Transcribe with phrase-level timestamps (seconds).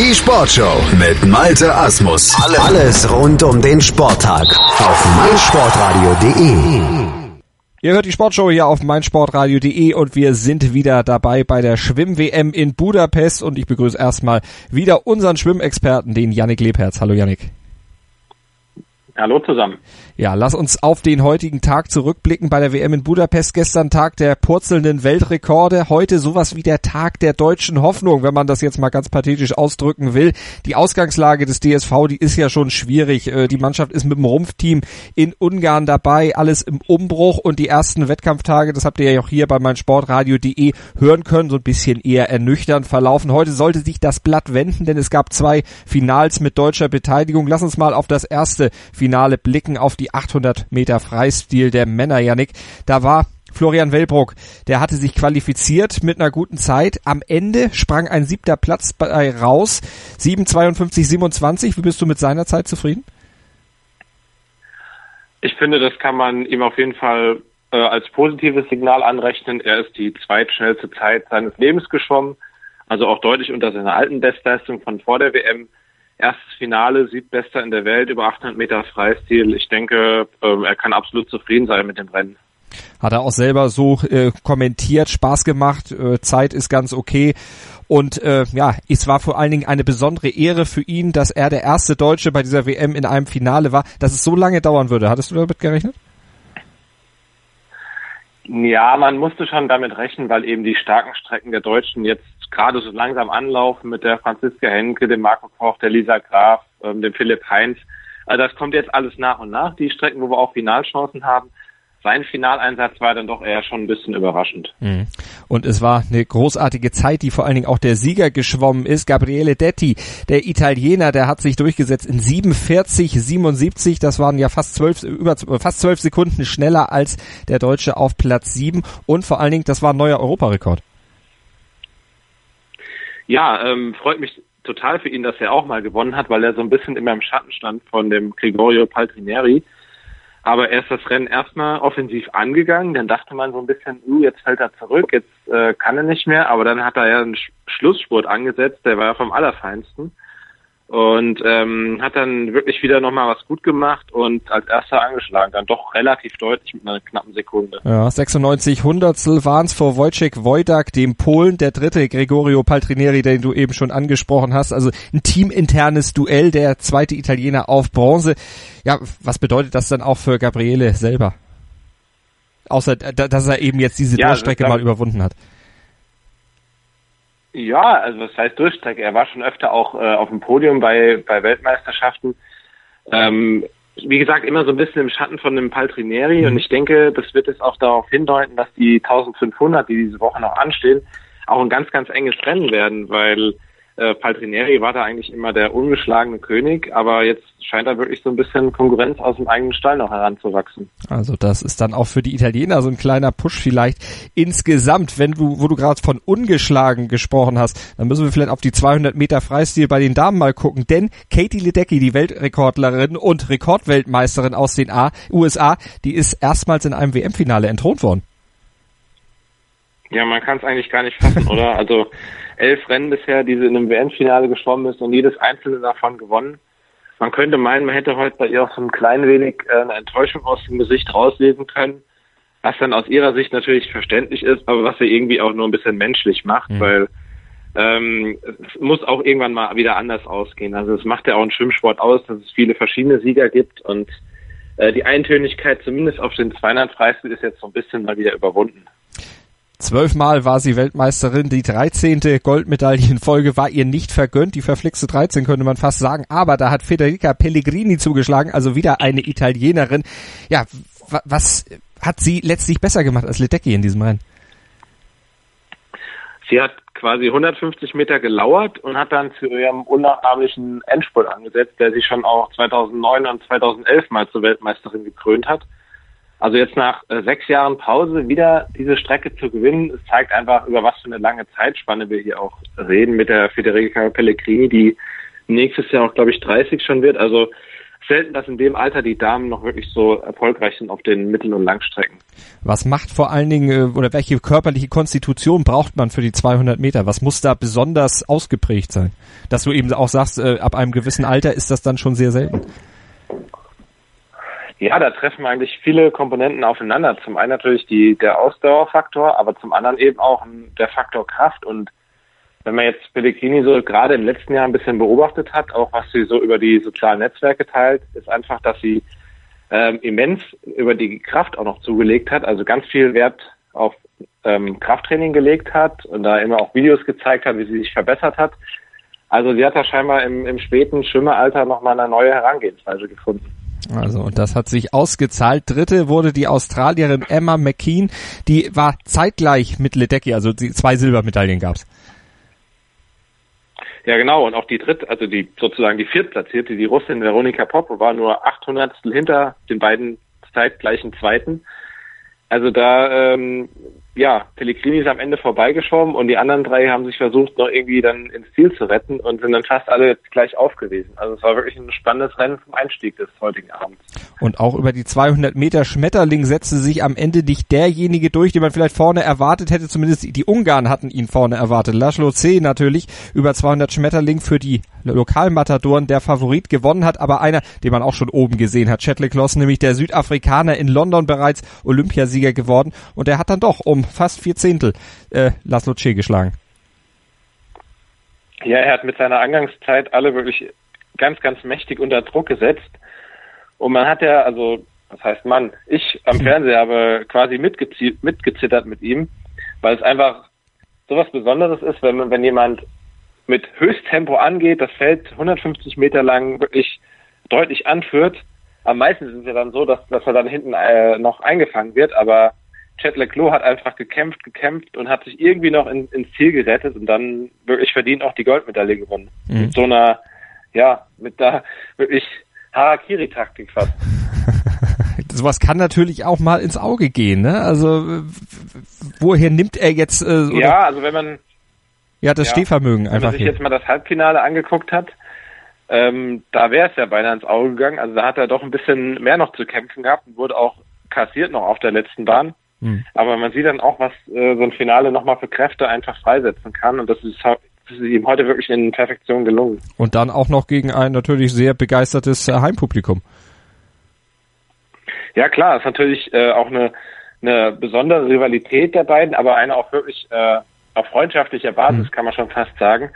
[0.00, 2.34] Die Sportshow mit Malte Asmus.
[2.58, 6.80] Alles rund um den Sporttag auf meinsportradio.de.
[7.82, 12.52] Ihr hört die Sportshow hier auf meinsportradio.de und wir sind wieder dabei bei der Schwimm-WM
[12.52, 14.40] in Budapest und ich begrüße erstmal
[14.70, 17.02] wieder unseren Schwimmexperten, den Yannick Lebherz.
[17.02, 17.50] Hallo Yannick.
[19.18, 19.76] Hallo zusammen.
[20.16, 23.54] Ja, lass uns auf den heutigen Tag zurückblicken bei der WM in Budapest.
[23.54, 25.88] Gestern Tag der purzelnden Weltrekorde.
[25.88, 29.56] Heute sowas wie der Tag der deutschen Hoffnung, wenn man das jetzt mal ganz pathetisch
[29.56, 30.32] ausdrücken will.
[30.66, 33.28] Die Ausgangslage des DSV, die ist ja schon schwierig.
[33.28, 34.80] Äh, die Mannschaft ist mit dem Rumpfteam
[35.14, 39.28] in Ungarn dabei, alles im Umbruch und die ersten Wettkampftage, das habt ihr ja auch
[39.28, 43.32] hier bei meinsportradio.de hören können, so ein bisschen eher ernüchternd verlaufen.
[43.32, 47.46] Heute sollte sich das Blatt wenden, denn es gab zwei Finals mit deutscher Beteiligung.
[47.46, 51.86] Lass uns mal auf das erste Finale Finale blicken auf die 800 Meter Freistil der
[51.86, 52.50] Männer, Yannick.
[52.86, 54.34] Da war Florian Wellbrock,
[54.68, 57.00] der hatte sich qualifiziert mit einer guten Zeit.
[57.04, 59.80] Am Ende sprang ein siebter Platz bei raus.
[60.18, 61.76] 7,52, 27.
[61.76, 63.04] Wie bist du mit seiner Zeit zufrieden?
[65.40, 69.60] Ich finde, das kann man ihm auf jeden Fall äh, als positives Signal anrechnen.
[69.60, 72.36] Er ist die zweitschnellste Zeit seines Lebens geschwommen,
[72.88, 75.68] also auch deutlich unter seiner alten Bestleistung von vor der WM
[76.20, 79.54] erstes Finale, siebtbester in der Welt, über 800 Meter Freistil.
[79.54, 82.36] Ich denke, ähm, er kann absolut zufrieden sein mit dem Rennen.
[83.00, 87.34] Hat er auch selber so äh, kommentiert, Spaß gemacht, äh, Zeit ist ganz okay.
[87.88, 91.50] Und äh, ja, es war vor allen Dingen eine besondere Ehre für ihn, dass er
[91.50, 94.90] der erste Deutsche bei dieser WM in einem Finale war, dass es so lange dauern
[94.90, 95.10] würde.
[95.10, 95.96] Hattest du damit gerechnet?
[98.52, 102.80] Ja, man musste schon damit rechnen, weil eben die starken Strecken der Deutschen jetzt gerade
[102.80, 107.14] so langsam anlaufen mit der Franziska Henke, dem Marco Koch, der Lisa Graf, ähm, dem
[107.14, 107.78] Philipp Heinz.
[108.26, 111.50] Also das kommt jetzt alles nach und nach, die Strecken, wo wir auch Finalchancen haben.
[112.02, 114.74] Sein Finaleinsatz war dann doch eher schon ein bisschen überraschend.
[114.80, 115.06] Mhm.
[115.48, 119.06] Und es war eine großartige Zeit, die vor allen Dingen auch der Sieger geschwommen ist.
[119.06, 119.96] Gabriele Detti,
[120.30, 123.98] der Italiener, der hat sich durchgesetzt in 47, 77.
[123.98, 127.18] Das waren ja fast zwölf, über, fast zwölf Sekunden schneller als
[127.48, 128.82] der Deutsche auf Platz sieben.
[129.04, 130.82] Und vor allen Dingen, das war ein neuer Europarekord.
[133.26, 136.54] Ja, ähm, freut mich total für ihn, dass er auch mal gewonnen hat, weil er
[136.54, 139.62] so ein bisschen immer im Schatten stand von dem Gregorio Paltrineri.
[140.42, 144.22] Aber er ist das Rennen erstmal offensiv angegangen, dann dachte man so ein bisschen, uh,
[144.22, 147.20] jetzt fällt er zurück, jetzt äh, kann er nicht mehr, aber dann hat er ja
[147.20, 147.36] einen
[147.66, 150.12] Schlussspurt angesetzt, der war ja vom Allerfeinsten
[150.90, 155.64] und ähm, hat dann wirklich wieder nochmal was gut gemacht und als erster angeschlagen, dann
[155.64, 157.78] doch relativ deutlich mit einer knappen Sekunde.
[157.84, 163.40] Ja, 96 Hundertstel waren es vor Wojciech Wojdak, dem Polen, der dritte Gregorio Paltrinieri, den
[163.40, 168.34] du eben schon angesprochen hast, also ein teaminternes Duell, der zweite Italiener auf Bronze.
[168.84, 171.34] Ja, was bedeutet das dann auch für Gabriele selber?
[172.68, 175.34] Außer, dass er eben jetzt diese ja, Durchstrecke mal überwunden hat.
[177.52, 179.02] Ja, also das heißt Durchstrecke.
[179.02, 182.36] Er war schon öfter auch äh, auf dem Podium bei, bei Weltmeisterschaften.
[183.10, 183.64] Ähm,
[183.96, 186.42] wie gesagt, immer so ein bisschen im Schatten von dem Paltrineri.
[186.42, 186.46] Mhm.
[186.46, 190.40] Und ich denke, das wird jetzt auch darauf hindeuten, dass die 1500, die diese Woche
[190.40, 191.02] noch anstehen,
[191.46, 193.54] auch ein ganz, ganz enges Rennen werden, weil
[194.00, 198.30] äh, Paltrinieri war da eigentlich immer der ungeschlagene König, aber jetzt scheint da wirklich so
[198.30, 200.88] ein bisschen Konkurrenz aus dem eigenen Stall noch heranzuwachsen.
[201.10, 203.98] Also das ist dann auch für die Italiener so ein kleiner Push vielleicht
[204.34, 208.62] insgesamt, wenn du, wo du gerade von ungeschlagen gesprochen hast, dann müssen wir vielleicht auf
[208.62, 213.50] die 200 Meter Freistil bei den Damen mal gucken, denn Katie Ledecky, die Weltrekordlerin und
[213.50, 218.22] Rekordweltmeisterin aus den A USA, die ist erstmals in einem WM-Finale entthront worden.
[220.10, 221.76] Ja, man kann es eigentlich gar nicht fassen, oder?
[221.76, 222.06] Also
[222.60, 226.58] elf Rennen bisher, die sie in einem WM-Finale geschwommen ist und jedes einzelne davon gewonnen.
[227.18, 229.94] Man könnte meinen, man hätte heute bei ihr auch so ein klein wenig äh, eine
[229.94, 232.02] Enttäuschung aus dem Gesicht rauslesen können,
[232.62, 235.70] was dann aus ihrer Sicht natürlich verständlich ist, aber was sie irgendwie auch nur ein
[235.70, 236.80] bisschen menschlich macht, mhm.
[236.80, 237.08] weil
[237.74, 240.74] ähm, es muss auch irgendwann mal wieder anders ausgehen.
[240.74, 244.10] Also es macht ja auch einen Schwimmsport aus, dass es viele verschiedene Sieger gibt und
[244.76, 248.34] äh, die Eintönigkeit zumindest auf den 200 Freistil ist jetzt so ein bisschen mal wieder
[248.34, 248.86] überwunden.
[249.80, 251.48] Zwölfmal war sie Weltmeisterin.
[251.48, 252.20] Die 13.
[252.42, 254.54] Goldmedaille in Folge war ihr nicht vergönnt.
[254.54, 256.26] Die verflixte 13 könnte man fast sagen.
[256.28, 260.02] Aber da hat Federica Pellegrini zugeschlagen, also wieder eine Italienerin.
[260.50, 260.66] Ja,
[261.24, 261.64] was
[262.02, 264.20] hat sie letztlich besser gemacht als Ledecky in diesem Rennen?
[266.50, 271.92] Sie hat quasi 150 Meter gelauert und hat dann zu ihrem unnachahmlichen Endspurt angesetzt, der
[271.92, 275.62] sie schon auch 2009 und 2011 mal zur Weltmeisterin gekrönt hat.
[276.40, 280.66] Also jetzt nach äh, sechs Jahren Pause wieder diese Strecke zu gewinnen, es zeigt einfach,
[280.66, 284.96] über was für eine lange Zeitspanne wir hier auch reden mit der Federica Pellegrini, die
[285.48, 287.18] nächstes Jahr auch, glaube ich, 30 schon wird.
[287.18, 287.48] Also
[288.08, 291.52] selten, dass in dem Alter die Damen noch wirklich so erfolgreich sind auf den Mittel-
[291.52, 292.16] und Langstrecken.
[292.62, 296.80] Was macht vor allen Dingen äh, oder welche körperliche Konstitution braucht man für die 200
[296.80, 297.04] Meter?
[297.04, 299.12] Was muss da besonders ausgeprägt sein?
[299.50, 302.32] Dass du eben auch sagst, äh, ab einem gewissen Alter ist das dann schon sehr
[302.32, 302.62] selten.
[304.80, 307.18] Ja, da treffen eigentlich viele Komponenten aufeinander.
[307.22, 310.46] Zum einen natürlich die, der Ausdauerfaktor, aber zum anderen eben auch
[310.78, 311.66] der Faktor Kraft.
[311.66, 311.90] Und
[312.64, 316.10] wenn man jetzt Pellegrini so gerade im letzten Jahr ein bisschen beobachtet hat, auch was
[316.12, 319.02] sie so über die sozialen Netzwerke teilt, ist einfach, dass sie
[319.70, 323.38] ähm, immens über die Kraft auch noch zugelegt hat, also ganz viel Wert
[323.74, 323.94] auf
[324.44, 328.38] ähm, Krafttraining gelegt hat und da immer auch Videos gezeigt hat, wie sie sich verbessert
[328.38, 328.52] hat.
[329.28, 333.59] Also sie hat da scheinbar im, im späten Schwimmeralter nochmal eine neue Herangehensweise gefunden.
[333.94, 335.64] Also, und das hat sich ausgezahlt.
[335.66, 338.10] Dritte wurde die Australierin Emma McKean.
[338.48, 341.86] Die war zeitgleich mit Ledecky, also die zwei Silbermedaillen gab's.
[344.04, 344.46] Ja, genau.
[344.46, 348.46] Und auch die dritte, also die sozusagen die viertplatzierte, die Russin Veronika Popp, war nur
[348.46, 350.18] 800 hinter den beiden
[350.52, 351.64] zeitgleichen Zweiten.
[352.48, 353.68] Also da, ähm,
[354.16, 358.00] ja, Pellegrini ist am Ende vorbeigeschoben und die anderen drei haben sich versucht, noch irgendwie
[358.00, 361.12] dann ins Ziel zu retten und sind dann fast alle gleich auf gewesen.
[361.16, 364.00] Also es war wirklich ein spannendes Rennen zum Einstieg des heutigen Abends.
[364.40, 368.62] Und auch über die 200 Meter Schmetterling setzte sich am Ende nicht derjenige durch, den
[368.62, 369.88] man vielleicht vorne erwartet hätte.
[369.88, 371.94] Zumindest die Ungarn hatten ihn vorne erwartet.
[371.94, 372.60] Laszlo C.
[372.60, 378.02] natürlich über 200 Schmetterling für die Lokalmatadoren der Favorit gewonnen hat, aber einer, den man
[378.02, 382.92] auch schon oben gesehen hat, Chetlik Kloss, nämlich der Südafrikaner in London bereits Olympiasieger geworden
[383.14, 384.92] und der hat dann doch um fast vier Zehntel
[385.30, 386.14] äh, Laszlo C.
[386.14, 386.52] geschlagen.
[388.64, 390.70] Ja, er hat mit seiner Angangszeit alle wirklich
[391.16, 392.90] ganz, ganz mächtig unter Druck gesetzt.
[393.78, 395.72] Und man hat ja, also, was heißt man?
[395.86, 399.28] Ich am Fernseher habe quasi mitgezittert mit ihm,
[399.80, 400.50] weil es einfach
[401.08, 402.82] sowas Besonderes ist, wenn wenn jemand
[403.50, 407.00] mit Höchsttempo angeht, das Feld 150 Meter lang wirklich
[407.50, 408.38] deutlich anführt.
[408.84, 411.94] Am meisten ist es ja dann so, dass, dass er dann hinten äh, noch eingefangen
[411.94, 412.54] wird, aber
[412.96, 416.96] Chet Leclos hat einfach gekämpft, gekämpft und hat sich irgendwie noch in, ins Ziel gerettet
[416.96, 419.28] und dann wirklich verdient auch die Goldmedaille gewonnen.
[419.48, 419.60] Mhm.
[419.62, 420.20] Mit so einer,
[420.72, 421.64] ja, mit da
[421.96, 422.24] wirklich
[422.72, 423.92] Harakiri-Taktik fast.
[425.32, 427.60] Sowas kann natürlich auch mal ins Auge gehen, ne?
[427.60, 428.22] Also
[429.18, 430.22] woher nimmt er jetzt?
[430.22, 431.38] Äh, ja, also wenn man
[432.20, 433.14] ja das ja, Stehvermögen einfach.
[433.14, 433.50] Wenn man sich hier.
[433.50, 435.08] jetzt mal das Halbfinale angeguckt hat,
[435.88, 437.98] ähm, da wäre es ja beinahe ins Auge gegangen.
[437.98, 440.76] Also da hat er doch ein bisschen mehr noch zu kämpfen gehabt und wurde auch
[441.10, 442.54] kassiert noch auf der letzten Bahn.
[442.80, 443.04] Mhm.
[443.14, 446.72] Aber man sieht dann auch, was äh, so ein Finale nochmal für Kräfte einfach freisetzen
[446.72, 447.00] kann.
[447.00, 447.58] Und das ist, das
[447.90, 449.80] ist ihm heute wirklich in Perfektion gelungen.
[449.96, 453.22] Und dann auch noch gegen ein natürlich sehr begeistertes äh, Heimpublikum.
[455.34, 456.92] Ja klar, ist natürlich äh, auch eine,
[457.42, 460.58] eine besondere Rivalität der beiden, aber eine auch wirklich äh,
[461.00, 462.10] auf freundschaftlicher Basis, mhm.
[462.10, 463.10] kann man schon fast sagen.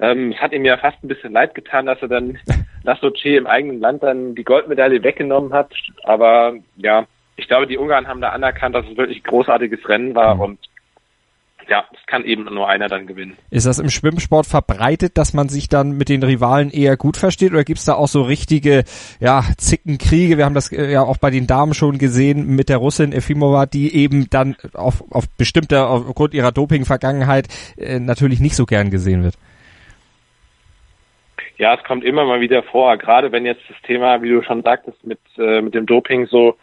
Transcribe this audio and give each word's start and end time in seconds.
Ähm, 0.00 0.32
es 0.32 0.40
hat 0.40 0.52
ihm 0.52 0.64
ja 0.64 0.76
fast 0.76 1.02
ein 1.02 1.08
bisschen 1.08 1.32
leid 1.32 1.54
getan, 1.54 1.86
dass 1.86 2.00
er 2.00 2.08
dann 2.08 2.38
Laszlo 2.84 3.10
C 3.10 3.36
im 3.36 3.46
eigenen 3.46 3.80
Land 3.80 4.02
dann 4.02 4.34
die 4.34 4.44
Goldmedaille 4.44 5.02
weggenommen 5.02 5.52
hat. 5.52 5.72
Aber 6.04 6.54
ja, 6.76 7.06
ich 7.36 7.48
glaube, 7.48 7.66
die 7.66 7.78
Ungarn 7.78 8.08
haben 8.08 8.20
da 8.20 8.30
anerkannt, 8.30 8.74
dass 8.74 8.86
es 8.86 8.96
wirklich 8.96 9.18
ein 9.18 9.28
großartiges 9.28 9.88
Rennen 9.88 10.14
war 10.14 10.36
mhm. 10.36 10.40
und 10.40 10.58
ja, 11.68 11.84
es 11.92 12.06
kann 12.06 12.24
eben 12.24 12.44
nur 12.44 12.68
einer 12.68 12.88
dann 12.88 13.06
gewinnen. 13.06 13.36
Ist 13.50 13.66
das 13.66 13.78
im 13.78 13.90
Schwimmsport 13.90 14.46
verbreitet, 14.46 15.18
dass 15.18 15.34
man 15.34 15.48
sich 15.48 15.68
dann 15.68 15.92
mit 15.92 16.08
den 16.08 16.22
Rivalen 16.22 16.70
eher 16.70 16.96
gut 16.96 17.16
versteht 17.16 17.52
oder 17.52 17.64
gibt's 17.64 17.84
da 17.84 17.94
auch 17.94 18.08
so 18.08 18.22
richtige 18.22 18.84
ja, 19.20 19.42
Zickenkriege? 19.58 20.38
Wir 20.38 20.46
haben 20.46 20.54
das 20.54 20.72
äh, 20.72 20.90
ja 20.90 21.02
auch 21.02 21.18
bei 21.18 21.30
den 21.30 21.46
Damen 21.46 21.74
schon 21.74 21.98
gesehen 21.98 22.56
mit 22.56 22.68
der 22.68 22.78
Russin 22.78 23.12
Efimova, 23.12 23.66
die 23.66 23.94
eben 23.94 24.30
dann 24.30 24.56
auf, 24.72 25.04
auf 25.10 25.28
bestimmte, 25.36 25.86
aufgrund 25.86 26.34
ihrer 26.34 26.52
Doping-Vergangenheit 26.52 27.48
äh, 27.76 27.98
natürlich 27.98 28.40
nicht 28.40 28.56
so 28.56 28.64
gern 28.64 28.90
gesehen 28.90 29.22
wird. 29.22 29.34
Ja, 31.58 31.74
es 31.74 31.82
kommt 31.84 32.04
immer 32.04 32.24
mal 32.24 32.40
wieder 32.40 32.62
vor, 32.62 32.96
gerade 32.96 33.32
wenn 33.32 33.44
jetzt 33.44 33.62
das 33.68 33.76
Thema, 33.82 34.22
wie 34.22 34.30
du 34.30 34.42
schon 34.42 34.62
sagtest, 34.62 35.04
mit, 35.04 35.18
äh, 35.36 35.60
mit 35.60 35.74
dem 35.74 35.86
Doping 35.86 36.26
so 36.26 36.56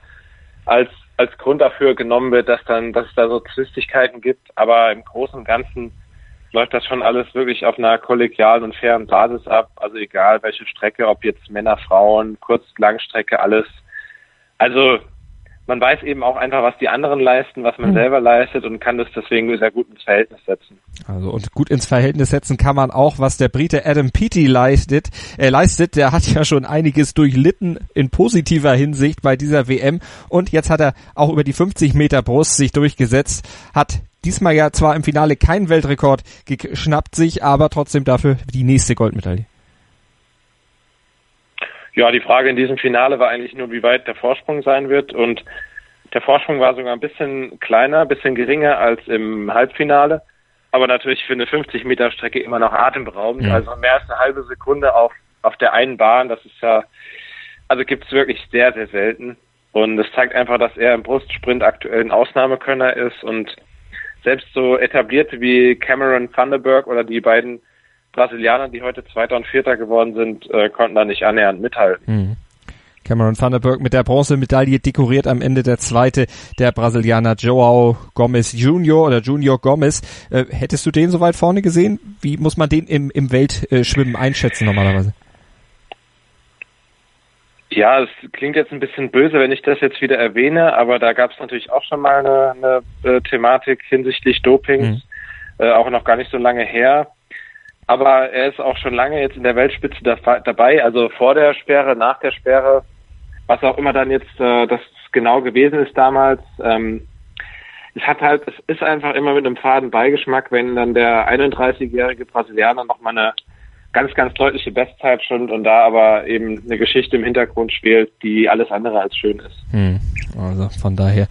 als, 0.66 0.90
als 1.18 1.38
Grund 1.38 1.62
dafür 1.62 1.96
genommen 1.96 2.32
wird, 2.32 2.50
dass 2.50 2.64
dann, 2.66 2.94
dass 2.94 3.08
es 3.08 3.16
da 3.16 3.28
so 3.28 3.40
Zwistigkeiten 3.40 4.22
gibt. 4.22 4.50
Aber 4.56 4.92
im 4.92 5.04
Großen 5.04 5.38
und 5.38 5.46
Ganzen 5.46 5.92
läuft 6.52 6.74
das 6.74 6.86
schon 6.86 7.04
alles 7.04 7.34
wirklich 7.34 7.66
auf 7.66 7.78
einer 7.78 7.98
kollegialen 7.98 8.64
und 8.64 8.76
fairen 8.76 9.08
Basis 9.08 9.48
ab. 9.48 9.72
Also 9.76 9.98
egal 9.98 10.42
welche 10.44 10.66
Strecke, 10.66 11.08
ob 11.08 11.24
jetzt 11.24 11.50
Männer, 11.50 11.78
Frauen, 11.78 12.38
Kurz-, 12.40 12.74
Langstrecke, 12.78 13.40
alles. 13.40 13.66
Also 14.58 15.00
man 15.68 15.82
weiß 15.82 16.04
eben 16.04 16.24
auch 16.24 16.36
einfach, 16.36 16.62
was 16.62 16.78
die 16.80 16.90
anderen 16.90 17.20
leisten, 17.20 17.64
was 17.64 17.78
man 17.78 17.92
mhm. 17.92 17.96
selber 17.96 18.20
leistet 18.20 18.66
und 18.66 18.80
kann 18.80 18.98
das 18.98 19.08
deswegen 19.16 19.58
sehr 19.58 19.72
gut 19.72 19.90
ins 19.90 20.04
Verhältnis 20.04 20.40
setzen. 20.46 20.80
Also 21.08 21.32
und 21.32 21.52
gut 21.54 21.70
ins 21.70 21.86
Verhältnis 21.86 22.30
setzen 22.30 22.58
kann 22.58 22.76
man 22.76 22.92
auch, 22.92 23.20
was 23.20 23.38
der 23.38 23.50
Brite 23.50 23.86
Adam 23.86 24.12
Peaty 24.12 24.46
leistet. 24.48 25.10
Er 25.38 25.52
leistet, 25.52 25.96
der 25.96 26.12
hat 26.12 26.28
ja 26.28 26.46
schon 26.46 26.66
einiges 26.66 27.14
durchlitten 27.14 27.80
in 27.94 28.10
positiver 28.10 28.74
Hinsicht 28.74 29.22
bei 29.22 29.36
dieser 29.36 29.68
WM 29.68 30.00
und 30.30 30.52
jetzt 30.52 30.70
hat 30.70 30.82
er 30.82 30.94
auch 31.16 31.32
über 31.32 31.44
die 31.44 31.54
50 31.54 31.94
Meter 31.94 32.22
Brust 32.22 32.58
sich 32.58 32.72
durchgesetzt, 32.72 33.48
hat 33.74 34.02
diesmal 34.24 34.54
ja 34.54 34.72
zwar 34.72 34.96
im 34.96 35.04
Finale 35.04 35.36
keinen 35.36 35.70
Weltrekord 35.70 36.24
geschnappt 36.46 37.16
sich, 37.16 37.44
aber 37.44 37.70
trotzdem 37.70 38.04
dafür 38.04 38.38
die 38.54 38.64
nächste 38.64 38.96
Goldmedaille. 38.96 39.46
Ja, 41.96 42.12
die 42.12 42.20
Frage 42.20 42.50
in 42.50 42.58
diesem 42.58 42.78
Finale 42.78 43.20
war 43.20 43.30
eigentlich 43.30 43.56
nur, 43.56 43.72
wie 43.72 43.82
weit 43.82 44.06
der 44.06 44.16
Vorsprung 44.16 44.62
sein 44.62 44.90
wird. 44.90 45.14
Und 45.14 45.44
der 46.14 46.22
Vorsprung 46.22 46.60
war 46.60 46.76
sogar 46.76 46.94
ein 46.94 47.00
bisschen 47.00 47.60
kleiner, 47.60 48.02
ein 48.02 48.08
bisschen 48.08 48.36
geringer 48.36 48.78
als 48.78 49.06
im 49.08 49.54
Halbfinale. 49.54 50.22
Aber 50.72 50.88
natürlich 50.88 51.24
für 51.24 51.34
eine 51.34 51.48
50 51.48 51.86
Meter 51.86 52.12
Strecke 52.12 52.40
immer 52.40 52.60
noch 52.60 52.74
atemberaubend. 52.74 53.46
Ja. 53.46 53.54
Also 53.54 53.76
mehr 53.78 53.94
als 53.94 54.10
eine 54.10 54.20
halbe 54.20 54.44
Sekunde 54.44 54.94
auf, 54.94 55.14
auf 55.42 55.56
der 55.58 55.74
einen 55.74 55.96
Bahn. 55.96 56.28
Das 56.28 56.44
ist 56.44 56.60
ja, 56.62 56.84
also 57.70 57.86
gibt 57.86 58.06
es 58.06 58.12
wirklich 58.12 58.46
sehr, 58.52 58.74
sehr 58.74 58.88
selten. 58.88 59.38
Und 59.72 59.98
es 59.98 60.12
zeigt 60.14 60.36
einfach, 60.36 60.58
dass 60.58 60.76
er 60.76 60.94
im 60.94 61.04
Brustsprint 61.04 61.64
aktuell 61.64 62.02
ein 62.02 62.12
Ausnahmekönner 62.12 62.96
ist 62.96 63.24
und 63.24 63.56
selbst 64.24 64.48
so 64.54 64.78
etablierte 64.78 65.40
wie 65.40 65.76
Cameron 65.76 66.32
Thunderberg 66.34 66.88
oder 66.88 67.06
die 67.06 67.22
beiden 67.22 67.62
Brasilianer, 68.16 68.70
die 68.70 68.82
heute 68.82 69.04
Zweiter 69.06 69.36
und 69.36 69.46
Vierter 69.46 69.78
geworden 69.78 70.14
sind, 70.16 70.50
äh, 70.52 70.70
konnten 70.70 70.96
da 70.96 71.06
nicht 71.06 71.24
annähernd 71.24 71.62
mithalten. 71.62 72.04
Mhm. 72.06 72.38
Cameron 73.04 73.40
Vanderberg 73.40 73.80
mit 73.82 73.94
der 73.94 74.04
Bronzemedaille 74.04 74.80
dekoriert 74.80 75.28
am 75.28 75.42
Ende 75.42 75.62
der 75.62 75.78
zweite 75.78 76.26
der 76.58 76.72
Brasilianer 76.72 77.36
Joao 77.38 77.98
Gomes 78.16 78.52
Junior 78.54 79.06
oder 79.06 79.20
Junior 79.20 79.60
Gomes. 79.60 80.02
Äh, 80.32 80.46
hättest 80.50 80.86
du 80.88 80.92
den 80.92 81.12
so 81.12 81.20
weit 81.20 81.36
vorne 81.36 81.62
gesehen? 81.62 82.00
Wie 82.22 82.38
muss 82.38 82.58
man 82.58 82.68
den 82.68 82.88
im, 82.88 83.12
im 83.12 83.32
Weltschwimmen 83.32 84.16
einschätzen 84.16 84.66
normalerweise? 84.66 85.14
Ja, 87.70 88.02
es 88.02 88.10
klingt 88.32 88.56
jetzt 88.56 88.72
ein 88.72 88.80
bisschen 88.80 89.12
böse, 89.12 89.38
wenn 89.40 89.52
ich 89.52 89.62
das 89.62 89.80
jetzt 89.82 90.02
wieder 90.02 90.18
erwähne, 90.18 90.76
aber 90.78 90.98
da 90.98 91.14
gab 91.14 91.32
es 91.32 91.40
natürlich 91.40 91.72
auch 91.72 91.84
schon 91.84 92.00
mal 92.00 92.20
eine, 92.26 92.82
eine 93.04 93.18
äh, 93.18 93.22
Thematik 93.22 93.84
hinsichtlich 93.90 94.42
Dopings, 94.42 94.88
mhm. 94.88 95.66
äh, 95.66 95.72
auch 95.72 95.90
noch 95.90 96.06
gar 96.06 96.16
nicht 96.16 96.32
so 96.32 96.38
lange 96.38 96.64
her. 96.64 97.12
Aber 97.88 98.32
er 98.32 98.50
ist 98.50 98.60
auch 98.60 98.78
schon 98.78 98.94
lange 98.94 99.22
jetzt 99.22 99.38
in 99.38 99.44
der 99.44 99.56
Weltspitze 99.56 100.04
da, 100.04 100.16
dabei, 100.40 100.84
also 100.84 101.10
vor 101.10 101.36
der 101.36 101.54
Sperre, 101.54 101.96
nach 101.96 102.20
der 102.20 102.32
Sperre, 102.32 102.84
was 103.48 103.62
auch 103.64 103.78
immer 103.78 103.94
dann 103.94 104.10
jetzt 104.10 104.40
äh, 104.40 104.66
das 104.68 104.82
genau 105.12 105.42
gewesen 105.42 105.86
ist 105.86 105.96
damals. 105.96 106.42
Ähm, 106.64 107.08
es 107.94 108.04
hat 108.04 108.22
halt, 108.22 108.44
es 108.48 108.54
ist 108.68 108.84
einfach 108.84 109.14
immer 109.14 109.34
mit 109.34 109.46
einem 109.46 109.56
faden 109.56 109.90
Beigeschmack, 109.90 110.52
wenn 110.52 110.76
dann 110.76 110.94
der 110.94 111.30
31-jährige 111.30 112.26
Brasilianer 112.26 112.84
nochmal 112.84 113.18
eine 113.18 113.34
ganz, 113.94 114.14
ganz 114.14 114.34
deutliche 114.34 114.72
Bestzeit 114.72 115.24
schon 115.24 115.50
und 115.50 115.64
da 115.64 115.86
aber 115.86 116.28
eben 116.28 116.62
eine 116.66 116.78
Geschichte 116.78 117.16
im 117.16 117.24
Hintergrund 117.24 117.72
spielt, 117.72 118.12
die 118.22 118.50
alles 118.50 118.70
andere 118.70 119.00
als 119.00 119.16
schön 119.16 119.40
ist. 119.40 119.64
Hm. 119.72 120.00
Also 120.38 120.68
von 120.82 120.98
daher, 120.98 121.28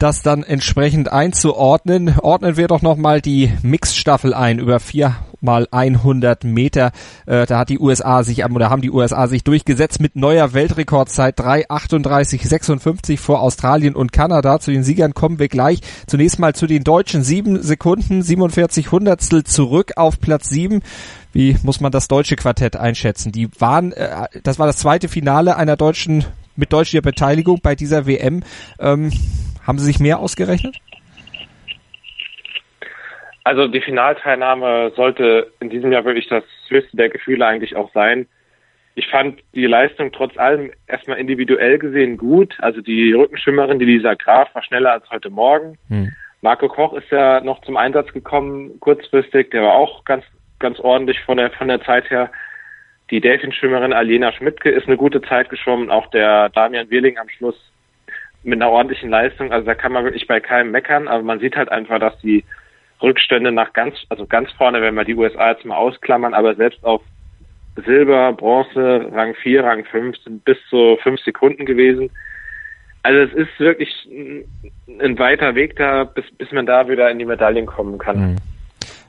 das 0.00 0.22
dann 0.22 0.42
entsprechend 0.42 1.12
einzuordnen. 1.12 2.16
Ordnen 2.20 2.56
wir 2.56 2.66
doch 2.66 2.82
nochmal 2.82 3.20
die 3.20 3.52
Mixstaffel 3.62 4.34
ein 4.34 4.58
über 4.58 4.80
vier 4.80 5.14
mal 5.40 5.68
100 5.70 6.44
Meter. 6.44 6.92
Äh, 7.26 7.46
da 7.46 7.58
hat 7.60 7.68
die 7.68 7.78
USA 7.78 8.22
sich, 8.22 8.44
oder 8.44 8.70
haben 8.70 8.82
die 8.82 8.90
USA 8.90 9.28
sich 9.28 9.44
durchgesetzt 9.44 10.00
mit 10.00 10.16
neuer 10.16 10.52
Weltrekordzeit 10.54 11.38
3,38,56 11.38 13.18
vor 13.18 13.40
Australien 13.40 13.94
und 13.94 14.12
Kanada. 14.12 14.60
Zu 14.60 14.70
den 14.70 14.84
Siegern 14.84 15.14
kommen 15.14 15.38
wir 15.38 15.48
gleich. 15.48 15.80
Zunächst 16.06 16.38
mal 16.38 16.54
zu 16.54 16.66
den 16.66 16.84
Deutschen. 16.84 17.22
Sieben 17.22 17.62
Sekunden, 17.62 18.22
47 18.22 18.92
Hundertstel 18.92 19.44
zurück 19.44 19.92
auf 19.96 20.20
Platz 20.20 20.48
sieben. 20.48 20.82
Wie 21.32 21.56
muss 21.62 21.80
man 21.80 21.92
das 21.92 22.08
deutsche 22.08 22.36
Quartett 22.36 22.76
einschätzen? 22.76 23.32
Die 23.32 23.48
waren, 23.58 23.92
äh, 23.92 24.26
das 24.42 24.58
war 24.58 24.66
das 24.66 24.78
zweite 24.78 25.08
Finale 25.08 25.56
einer 25.56 25.76
deutschen, 25.76 26.24
mit 26.56 26.72
deutscher 26.72 27.00
Beteiligung 27.00 27.60
bei 27.62 27.74
dieser 27.74 28.06
WM. 28.06 28.42
Ähm, 28.80 29.12
haben 29.64 29.78
Sie 29.78 29.84
sich 29.84 30.00
mehr 30.00 30.18
ausgerechnet? 30.18 30.76
Also 33.48 33.66
die 33.66 33.80
Finalteilnahme 33.80 34.92
sollte 34.94 35.50
in 35.58 35.70
diesem 35.70 35.90
Jahr 35.90 36.04
wirklich 36.04 36.28
das 36.28 36.44
höchste 36.68 36.98
der 36.98 37.08
Gefühle 37.08 37.46
eigentlich 37.46 37.76
auch 37.76 37.90
sein. 37.94 38.26
Ich 38.94 39.08
fand 39.08 39.40
die 39.54 39.64
Leistung 39.64 40.12
trotz 40.12 40.36
allem 40.36 40.70
erstmal 40.86 41.16
individuell 41.16 41.78
gesehen 41.78 42.18
gut. 42.18 42.54
Also 42.58 42.82
die 42.82 43.14
Rückenschwimmerin, 43.14 43.78
die 43.78 43.86
Lisa 43.86 44.12
Graf, 44.12 44.54
war 44.54 44.62
schneller 44.62 44.92
als 44.92 45.08
heute 45.10 45.30
Morgen. 45.30 45.78
Hm. 45.88 46.12
Marco 46.42 46.68
Koch 46.68 46.92
ist 46.92 47.10
ja 47.10 47.40
noch 47.40 47.62
zum 47.62 47.78
Einsatz 47.78 48.12
gekommen, 48.12 48.78
kurzfristig. 48.80 49.50
Der 49.52 49.62
war 49.62 49.72
auch 49.76 50.04
ganz 50.04 50.26
ganz 50.58 50.78
ordentlich 50.78 51.18
von 51.20 51.38
der, 51.38 51.50
von 51.52 51.68
der 51.68 51.80
Zeit 51.80 52.10
her. 52.10 52.30
Die 53.10 53.22
Delfinschwimmerin 53.22 53.94
Alena 53.94 54.30
Schmidtke 54.32 54.68
ist 54.68 54.88
eine 54.88 54.98
gute 54.98 55.22
Zeit 55.22 55.48
geschwommen, 55.48 55.90
auch 55.90 56.08
der 56.10 56.50
Damian 56.50 56.90
Wirling 56.90 57.16
am 57.16 57.30
Schluss 57.30 57.56
mit 58.42 58.60
einer 58.60 58.70
ordentlichen 58.70 59.08
Leistung. 59.08 59.52
Also 59.52 59.64
da 59.64 59.74
kann 59.74 59.92
man 59.92 60.04
wirklich 60.04 60.26
bei 60.26 60.38
keinem 60.38 60.70
meckern, 60.70 61.08
aber 61.08 61.22
man 61.22 61.40
sieht 61.40 61.56
halt 61.56 61.72
einfach, 61.72 61.98
dass 61.98 62.18
die 62.18 62.44
Rückstände 63.02 63.52
nach 63.52 63.72
ganz, 63.72 63.94
also 64.08 64.26
ganz 64.26 64.50
vorne, 64.52 64.82
wenn 64.82 64.94
wir 64.94 65.04
die 65.04 65.14
USA 65.14 65.50
jetzt 65.50 65.64
mal 65.64 65.76
ausklammern, 65.76 66.34
aber 66.34 66.54
selbst 66.54 66.84
auf 66.84 67.02
Silber, 67.84 68.32
Bronze, 68.32 69.08
Rang 69.12 69.34
4, 69.34 69.64
Rang 69.64 69.84
5 69.84 70.16
sind 70.24 70.44
bis 70.44 70.56
zu 70.68 70.98
fünf 71.02 71.20
Sekunden 71.20 71.64
gewesen. 71.64 72.10
Also 73.02 73.20
es 73.20 73.32
ist 73.34 73.60
wirklich 73.60 73.90
ein 75.00 75.18
weiter 75.18 75.54
Weg 75.54 75.76
da, 75.76 76.04
bis, 76.04 76.24
bis 76.36 76.50
man 76.50 76.66
da 76.66 76.88
wieder 76.88 77.10
in 77.10 77.18
die 77.18 77.24
Medaillen 77.24 77.66
kommen 77.66 77.98
kann. 77.98 78.32
Mhm. 78.32 78.36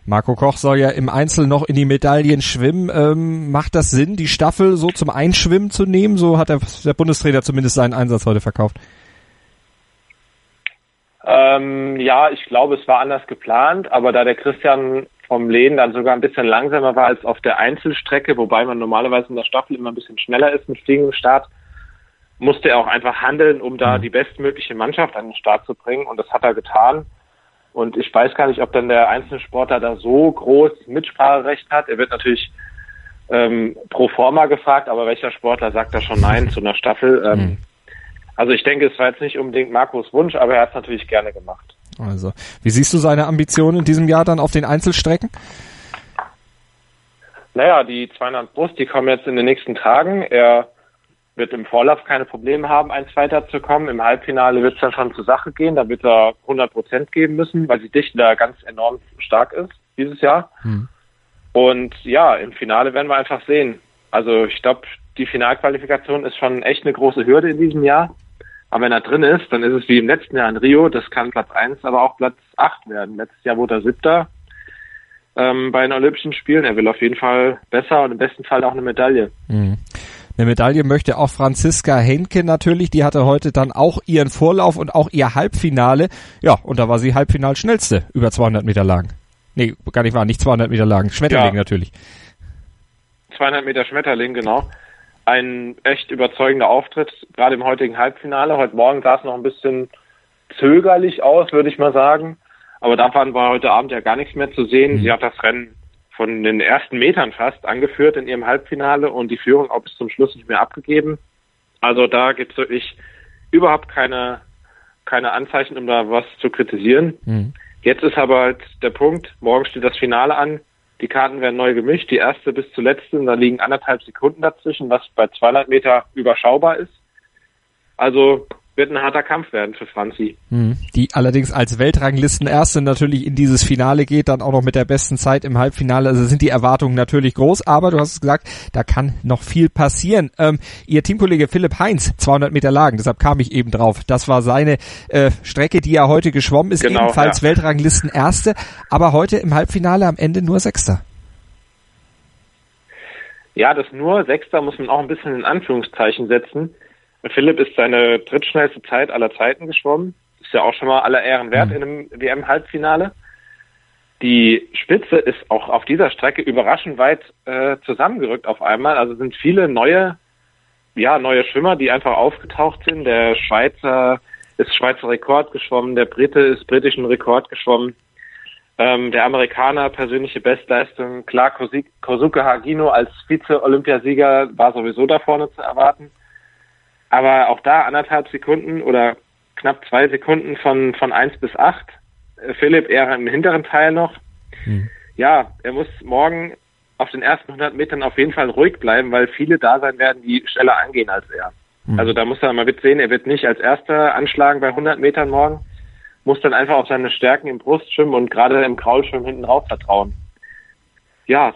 Marco 0.06 0.36
Koch 0.36 0.58
soll 0.58 0.80
ja 0.80 0.90
im 0.90 1.08
Einzel 1.08 1.46
noch 1.46 1.64
in 1.68 1.76
die 1.76 1.86
Medaillen 1.86 2.42
schwimmen. 2.42 2.90
Ähm, 2.94 3.52
macht 3.52 3.76
das 3.76 3.92
Sinn, 3.92 4.16
die 4.16 4.28
Staffel 4.28 4.76
so 4.76 4.88
zum 4.90 5.10
Einschwimmen 5.10 5.70
zu 5.70 5.86
nehmen? 5.86 6.18
So 6.18 6.38
hat 6.38 6.50
der, 6.50 6.60
der 6.84 6.94
Bundestrainer 6.94 7.42
zumindest 7.44 7.76
seinen 7.76 7.94
Einsatz 7.94 8.26
heute 8.26 8.42
verkauft. 8.42 8.78
Ähm, 11.26 12.00
ja, 12.00 12.30
ich 12.30 12.44
glaube, 12.46 12.76
es 12.76 12.88
war 12.88 13.00
anders 13.02 13.26
geplant, 13.28 13.92
aber 13.92 14.12
da 14.12 14.24
der 14.24 14.36
Christian 14.36 15.08
vom 15.28 15.50
Lehn 15.50 15.78
dann 15.78 15.94
sogar 15.94 16.14
ein 16.14 16.22
bisschen 16.22 16.48
langsamer 16.48 16.96
war 16.96 17.08
als 17.08 17.24
auf 17.24 17.40
der 17.42 17.60
Einzelstrecke, 17.60 18.36
wobei 18.38 18.66
man 18.66 18.80
normalerweise 18.80 19.30
in 19.30 19.36
der 19.36 19.44
Staffel 19.44 19.76
immer 19.76 19.92
ein 19.92 19.96
bisschen 19.96 20.18
schneller 20.18 20.52
ist 20.54 20.68
mit 20.68 20.80
fliegendem 20.82 21.14
Start, 21.14 21.48
musste 22.40 22.70
er 22.70 22.78
auch 22.78 22.88
einfach 22.88 23.22
handeln, 23.22 23.62
um 23.62 23.78
da 23.78 23.98
mhm. 23.98 24.02
die 24.02 24.10
bestmögliche 24.10 24.74
Mannschaft 24.74 25.16
an 25.16 25.28
den 25.28 25.36
Start 25.36 25.66
zu 25.66 25.76
bringen 25.76 26.08
und 26.08 26.18
das 26.18 26.30
hat 26.32 26.44
er 26.44 26.54
getan. 26.54 27.06
Und 27.74 27.98
ich 27.98 28.12
weiß 28.14 28.34
gar 28.34 28.48
nicht, 28.48 28.62
ob 28.62 28.72
dann 28.72 28.90
der 28.90 29.10
einzelne 29.10 29.40
Sportler 29.40 29.80
da 29.80 29.96
so 29.98 30.32
groß 30.32 30.72
Mitspracherecht 30.88 31.70
hat. 31.70 31.88
Er 31.88 31.98
wird 31.98 32.10
natürlich 32.10 32.52
ähm, 33.30 33.78
pro 33.90 34.08
forma 34.08 34.48
gefragt, 34.48 34.90
aber 34.90 35.06
welcher 35.06 35.32
Sportler 35.32 35.72
sagt 35.72 35.94
da 35.94 36.02
schon 36.02 36.20
Nein 36.20 36.50
zu 36.50 36.60
einer 36.60 36.74
Staffel? 36.74 37.24
Ähm, 37.24 37.40
mhm. 37.40 37.58
Also 38.40 38.54
ich 38.54 38.64
denke, 38.64 38.88
es 38.88 38.98
war 38.98 39.10
jetzt 39.10 39.20
nicht 39.20 39.38
unbedingt 39.38 39.70
Markus 39.70 40.14
Wunsch, 40.14 40.34
aber 40.34 40.56
er 40.56 40.62
hat 40.62 40.70
es 40.70 40.76
natürlich 40.76 41.06
gerne 41.10 41.34
gemacht. 41.34 41.76
Also, 42.00 42.32
wie 42.64 42.70
siehst 42.70 42.94
du 42.94 42.98
seine 42.98 43.28
Ambitionen 43.28 43.80
in 43.80 43.84
diesem 43.84 44.08
Jahr 44.08 44.24
dann 44.24 44.40
auf 44.40 44.52
den 44.52 44.64
Einzelstrecken? 44.64 45.30
Naja, 47.54 47.84
die 47.84 48.10
200 48.18 48.54
Brust, 48.54 48.80
die 48.80 48.86
kommen 48.86 49.10
jetzt 49.10 49.28
in 49.28 49.36
den 49.36 49.44
nächsten 49.44 49.76
Tagen. 49.76 50.22
Er 50.22 50.70
wird 51.36 51.52
im 51.52 51.66
Vorlauf 51.66 52.06
keine 52.06 52.24
Probleme 52.24 52.70
haben, 52.70 52.94
eins 52.94 53.14
weiterzukommen. 53.14 53.90
Im 53.90 54.02
Halbfinale 54.02 54.64
wird 54.64 54.76
es 54.76 54.80
dann 54.80 54.94
schon 54.94 55.14
zur 55.16 55.26
Sache 55.26 55.52
gehen. 55.52 55.76
Da 55.76 55.90
wird 55.90 56.06
er 56.06 56.34
100 56.44 56.72
Prozent 56.72 57.12
geben 57.12 57.36
müssen, 57.36 57.68
weil 57.68 57.80
die 57.80 57.90
Dichte 57.90 58.18
da 58.18 58.36
ganz 58.36 58.56
enorm 58.64 59.00
stark 59.18 59.52
ist 59.52 59.74
dieses 59.98 60.22
Jahr. 60.22 60.50
Hm. 60.62 60.88
Und 61.52 61.94
ja, 62.04 62.36
im 62.36 62.54
Finale 62.54 62.94
werden 62.94 63.10
wir 63.10 63.18
einfach 63.18 63.46
sehen. 63.48 63.82
Also 64.12 64.46
ich 64.46 64.62
glaube, 64.62 64.84
die 65.18 65.26
Finalqualifikation 65.26 66.26
ist 66.26 66.38
schon 66.38 66.64
echt 66.64 66.86
eine 66.86 66.94
große 66.94 67.26
Hürde 67.26 67.50
in 67.50 67.58
diesem 67.58 67.84
Jahr. 67.84 68.16
Aber 68.70 68.86
wenn 68.86 68.92
er 68.92 69.02
drin 69.02 69.24
ist, 69.24 69.52
dann 69.52 69.64
ist 69.64 69.74
es 69.74 69.90
wie 69.90 69.98
im 69.98 70.08
letzten 70.08 70.38
Jahr 70.38 70.50
in 70.50 70.58
Rio. 70.58 70.90
Das 70.90 71.10
kann 71.10 71.32
Platz 71.32 71.50
eins, 71.52 71.84
aber 71.84 72.04
auch 72.04 72.18
Platz 72.18 72.36
acht 72.58 72.88
werden. 72.88 73.18
Letztes 73.18 73.44
Jahr 73.44 73.58
wurde 73.58 73.76
er 73.76 73.82
siebter 73.82 74.30
ähm, 75.36 75.72
bei 75.72 75.82
den 75.82 75.92
Olympischen 75.92 76.34
Spielen. 76.34 76.66
Er 76.66 76.76
will 76.76 76.88
auf 76.88 77.02
jeden 77.02 77.16
Fall 77.16 77.60
besser 77.72 78.04
und 78.04 78.12
im 78.12 78.18
besten 78.18 78.44
Fall 78.44 78.64
auch 78.64 78.74
eine 78.74 78.82
Medaille. 78.82 79.32
Mhm. 79.48 79.78
Eine 80.38 80.46
Medaille 80.46 80.84
möchte 80.84 81.18
auch 81.18 81.30
Franziska 81.30 81.98
Henke 81.98 82.46
natürlich. 82.46 82.90
Die 82.92 83.04
hatte 83.04 83.26
heute 83.26 83.52
dann 83.52 83.72
auch 83.72 84.00
ihren 84.06 84.30
Vorlauf 84.30 84.78
und 84.78 84.96
auch 84.96 85.10
ihr 85.12 85.36
Halbfinale. 85.36 86.08
Ja, 86.42 86.56
und 86.64 86.80
da 86.80 86.88
war 86.88 87.00
sie 87.00 87.14
Halbfinal 87.14 87.56
schnellste 87.58 88.06
über 88.14 88.32
200 88.32 88.64
Meter 88.64 88.84
lang. 88.86 89.10
Nee, 89.56 89.74
gar 89.92 90.04
nicht 90.04 90.14
wahr, 90.14 90.24
nicht 90.26 90.40
200 90.40 90.70
Meter 90.70 90.86
lang. 90.86 91.10
Schmetterling 91.10 91.56
ja. 91.56 91.60
natürlich. 91.60 91.92
200 93.36 93.66
Meter 93.66 93.84
Schmetterling, 93.84 94.34
genau. 94.34 94.70
Ein 95.30 95.76
echt 95.84 96.10
überzeugender 96.10 96.68
Auftritt, 96.68 97.12
gerade 97.36 97.54
im 97.54 97.64
heutigen 97.64 98.00
Halbfinale. 98.00 98.58
Heute 98.58 98.76
Morgen 98.76 99.04
sah 99.04 99.18
es 99.18 99.24
noch 99.24 99.36
ein 99.36 99.44
bisschen 99.44 99.88
zögerlich 100.58 101.22
aus, 101.22 101.54
würde 101.54 101.70
ich 101.70 101.78
mal 101.78 101.94
sagen. 101.94 102.38
Aber 102.82 102.98
davon 102.98 103.36
war 103.36 103.52
heute 103.52 103.70
Abend 103.70 103.92
ja 103.92 104.00
gar 104.00 104.16
nichts 104.16 104.34
mehr 104.34 104.52
zu 104.54 104.66
sehen. 104.66 104.94
Mhm. 104.94 104.98
Sie 105.04 105.12
hat 105.12 105.22
das 105.22 105.44
Rennen 105.44 105.76
von 106.18 106.42
den 106.42 106.60
ersten 106.60 106.98
Metern 106.98 107.32
fast 107.32 107.64
angeführt 107.68 108.18
in 108.18 108.28
ihrem 108.28 108.48
Halbfinale 108.48 109.12
und 109.12 109.30
die 109.30 109.38
Führung 109.38 109.70
auch 109.70 109.84
bis 109.84 109.96
zum 109.98 110.10
Schluss 110.10 110.34
nicht 110.34 110.50
mehr 110.50 110.62
abgegeben. 110.62 111.20
Also 111.80 112.08
da 112.08 112.32
gibt 112.32 112.54
es 112.54 112.58
wirklich 112.58 112.98
überhaupt 113.52 113.88
keine, 113.88 114.42
keine 115.06 115.32
Anzeichen, 115.34 115.78
um 115.78 115.86
da 115.86 116.10
was 116.10 116.26
zu 116.40 116.50
kritisieren. 116.50 117.20
Mhm. 117.26 117.54
Jetzt 117.84 118.02
ist 118.02 118.18
aber 118.18 118.40
halt 118.40 118.62
der 118.82 118.90
Punkt, 118.90 119.32
morgen 119.42 119.66
steht 119.66 119.84
das 119.84 119.96
Finale 119.96 120.36
an, 120.36 120.60
die 121.02 121.08
Karten 121.08 121.42
werden 121.42 121.56
neu 121.56 121.74
gemischt, 121.74 122.12
die 122.12 122.18
erste 122.18 122.52
bis 122.52 122.70
zur 122.74 122.84
letzten, 122.84 123.26
da 123.26 123.34
liegen 123.34 123.60
anderthalb 123.60 124.04
Sekunden 124.04 124.42
dazwischen, 124.42 124.90
was 124.90 125.08
bei 125.16 125.28
200 125.28 125.70
Meter 125.70 126.06
überschaubar 126.14 126.78
ist. 126.78 126.94
Also 127.96 128.48
wird 128.80 128.92
ein 128.92 128.98
harter 128.98 129.24
Kampf 129.24 129.52
werden 129.52 129.76
für 129.76 129.86
Franzi. 129.86 130.38
Hm. 130.50 130.78
Die 130.96 131.10
allerdings 131.12 131.52
als 131.52 131.78
Weltranglisten-Erste 131.78 132.82
natürlich 132.82 133.28
in 133.28 133.36
dieses 133.36 133.62
Finale 133.64 134.06
geht, 134.06 134.30
dann 134.30 134.42
auch 134.42 134.54
noch 134.54 134.64
mit 134.64 134.74
der 134.74 134.86
besten 134.86 135.18
Zeit 135.18 135.44
im 135.44 135.58
Halbfinale. 135.58 136.08
Also 136.08 136.24
sind 136.24 136.42
die 136.42 136.48
Erwartungen 136.48 136.96
natürlich 136.96 137.36
groß, 137.36 137.68
aber 137.68 137.92
du 137.92 138.00
hast 138.00 138.14
es 138.14 138.22
gesagt, 138.22 138.48
da 138.74 138.84
kann 138.84 139.16
noch 139.22 139.44
viel 139.44 139.70
passieren. 139.70 140.32
Ähm, 140.40 140.60
ihr 140.88 141.04
Teamkollege 141.04 141.50
Philipp 141.50 141.78
Heinz, 141.78 142.16
200 142.18 142.54
Meter 142.54 142.72
Lagen, 142.72 142.96
deshalb 142.96 143.20
kam 143.20 143.42
ich 143.42 143.52
eben 143.52 143.70
drauf. 143.70 144.06
Das 144.08 144.30
war 144.30 144.42
seine 144.42 144.78
äh, 145.10 145.30
Strecke, 145.44 145.82
die 145.82 145.94
er 145.94 146.08
heute 146.08 146.32
geschwommen 146.32 146.72
ist, 146.72 146.82
genau, 146.82 147.02
ebenfalls 147.02 147.42
ja. 147.42 147.50
Weltranglisten-Erste, 147.50 148.54
aber 148.90 149.12
heute 149.12 149.38
im 149.38 149.54
Halbfinale 149.54 150.08
am 150.08 150.16
Ende 150.18 150.42
nur 150.42 150.60
Sechster. 150.60 151.02
Ja, 153.56 153.74
das 153.74 153.88
nur 153.92 154.24
Sechster 154.24 154.62
muss 154.62 154.80
man 154.80 154.90
auch 154.90 155.00
ein 155.00 155.10
bisschen 155.10 155.36
in 155.36 155.44
Anführungszeichen 155.44 156.30
setzen. 156.30 156.74
Philipp 157.28 157.60
ist 157.60 157.76
seine 157.76 158.20
drittschnellste 158.20 158.82
Zeit 158.84 159.12
aller 159.12 159.32
Zeiten 159.32 159.68
geschwommen. 159.68 160.16
Ist 160.42 160.54
ja 160.54 160.62
auch 160.64 160.74
schon 160.74 160.88
mal 160.88 161.02
aller 161.02 161.22
Ehren 161.22 161.52
wert 161.52 161.70
mhm. 161.70 161.76
in 161.76 161.84
einem 161.84 162.10
WM-Halbfinale. 162.12 163.14
Die 164.22 164.68
Spitze 164.74 165.18
ist 165.18 165.40
auch 165.50 165.70
auf 165.70 165.86
dieser 165.86 166.10
Strecke 166.12 166.42
überraschend 166.42 166.98
weit 166.98 167.22
äh, 167.46 167.78
zusammengerückt 167.86 168.48
auf 168.48 168.62
einmal. 168.62 168.98
Also 168.98 169.16
sind 169.16 169.36
viele 169.36 169.68
neue, 169.68 170.18
ja, 170.96 171.20
neue 171.20 171.46
Schwimmer, 171.46 171.76
die 171.76 171.92
einfach 171.92 172.18
aufgetaucht 172.18 172.82
sind. 172.86 173.06
Der 173.06 173.36
Schweizer 173.36 174.20
ist 174.58 174.76
Schweizer 174.76 175.08
Rekord 175.08 175.52
geschwommen, 175.52 175.96
der 175.96 176.06
Brite 176.06 176.40
ist 176.42 176.68
britischen 176.68 177.06
Rekord 177.06 177.50
geschwommen. 177.50 177.96
Ähm, 178.78 179.12
der 179.12 179.26
Amerikaner 179.26 179.90
persönliche 179.90 180.42
Bestleistung, 180.42 181.26
klar, 181.26 181.52
Kosuke 182.02 182.44
Hagino 182.44 182.90
als 182.90 183.10
Vize-Olympiasieger 183.28 184.50
war 184.58 184.74
sowieso 184.74 185.06
da 185.06 185.20
vorne 185.20 185.50
zu 185.52 185.62
erwarten. 185.62 186.12
Aber 187.10 187.50
auch 187.50 187.60
da 187.62 187.84
anderthalb 187.84 188.28
Sekunden 188.30 188.82
oder 188.82 189.18
knapp 189.56 189.86
zwei 189.88 190.08
Sekunden 190.08 190.58
von, 190.58 190.94
von 190.96 191.12
eins 191.12 191.38
bis 191.38 191.56
acht. 191.56 191.88
Äh, 192.38 192.54
Philipp 192.56 192.90
eher 192.90 193.14
im 193.14 193.28
hinteren 193.28 193.64
Teil 193.64 193.92
noch. 193.92 194.16
Hm. 194.64 194.90
Ja, 195.16 195.52
er 195.64 195.74
muss 195.74 195.88
morgen 196.04 196.56
auf 196.98 197.10
den 197.12 197.22
ersten 197.22 197.52
100 197.52 197.74
Metern 197.74 198.04
auf 198.04 198.18
jeden 198.18 198.34
Fall 198.34 198.50
ruhig 198.50 198.78
bleiben, 198.80 199.12
weil 199.12 199.28
viele 199.28 199.58
da 199.58 199.80
sein 199.80 199.98
werden, 199.98 200.22
die 200.22 200.44
schneller 200.48 200.78
angehen 200.78 201.10
als 201.10 201.30
er. 201.30 201.52
Hm. 201.86 202.00
Also 202.00 202.14
da 202.14 202.26
muss 202.26 202.42
er 202.42 202.54
mal 202.54 202.66
sehen, 202.82 203.00
er 203.00 203.10
wird 203.10 203.26
nicht 203.26 203.46
als 203.46 203.60
erster 203.60 204.16
anschlagen 204.16 204.60
bei 204.60 204.68
100 204.68 205.00
Metern 205.00 205.30
morgen, 205.30 205.66
muss 206.26 206.42
dann 206.42 206.54
einfach 206.54 206.76
auf 206.76 206.88
seine 206.88 207.10
Stärken 207.10 207.48
im 207.48 207.58
Brustschwimmen 207.58 208.14
und 208.14 208.30
gerade 208.30 208.64
im 208.64 208.76
Kraulschwimmen 208.76 209.26
hinten 209.26 209.46
raus 209.46 209.64
vertrauen. 209.68 210.14
Ja, 211.26 211.54